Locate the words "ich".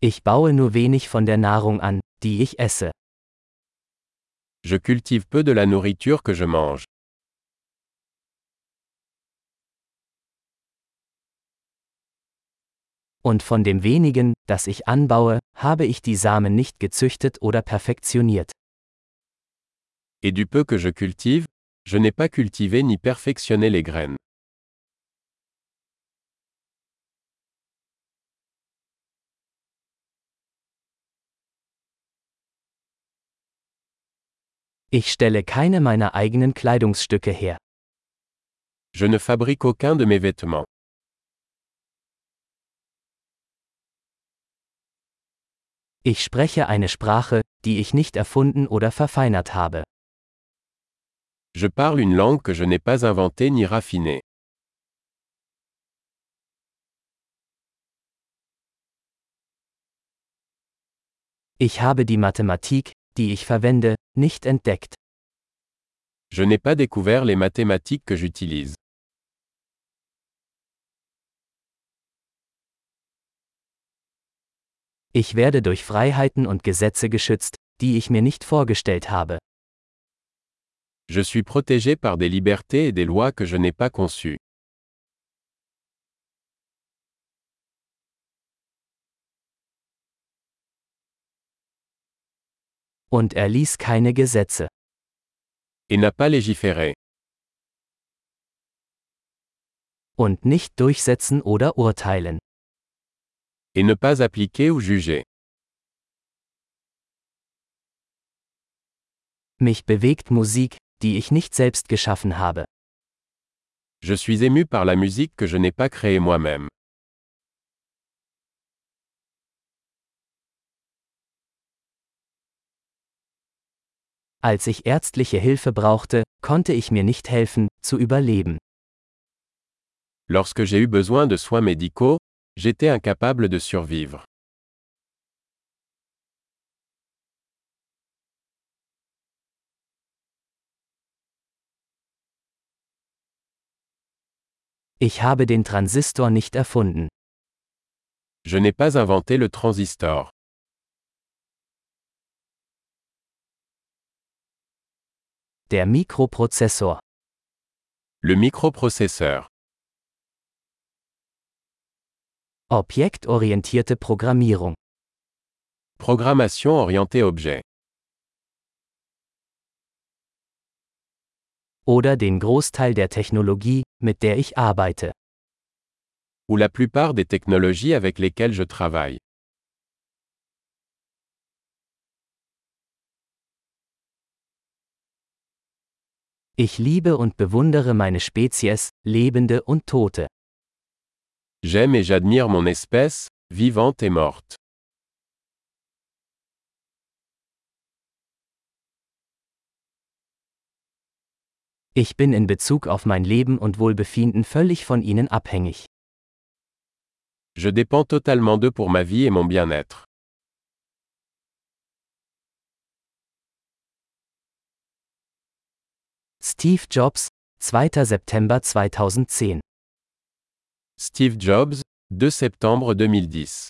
0.00-0.22, 2.40-2.60, 14.68-14.86, 15.84-16.00, 34.90-35.12, 46.04-46.24, 47.80-47.92, 61.58-61.82, 63.34-63.44, 75.14-75.34, 77.96-78.10, 111.16-111.30, 124.66-124.86, 126.72-126.90, 144.98-145.22, 174.38-174.56, 186.60-186.76, 201.94-202.16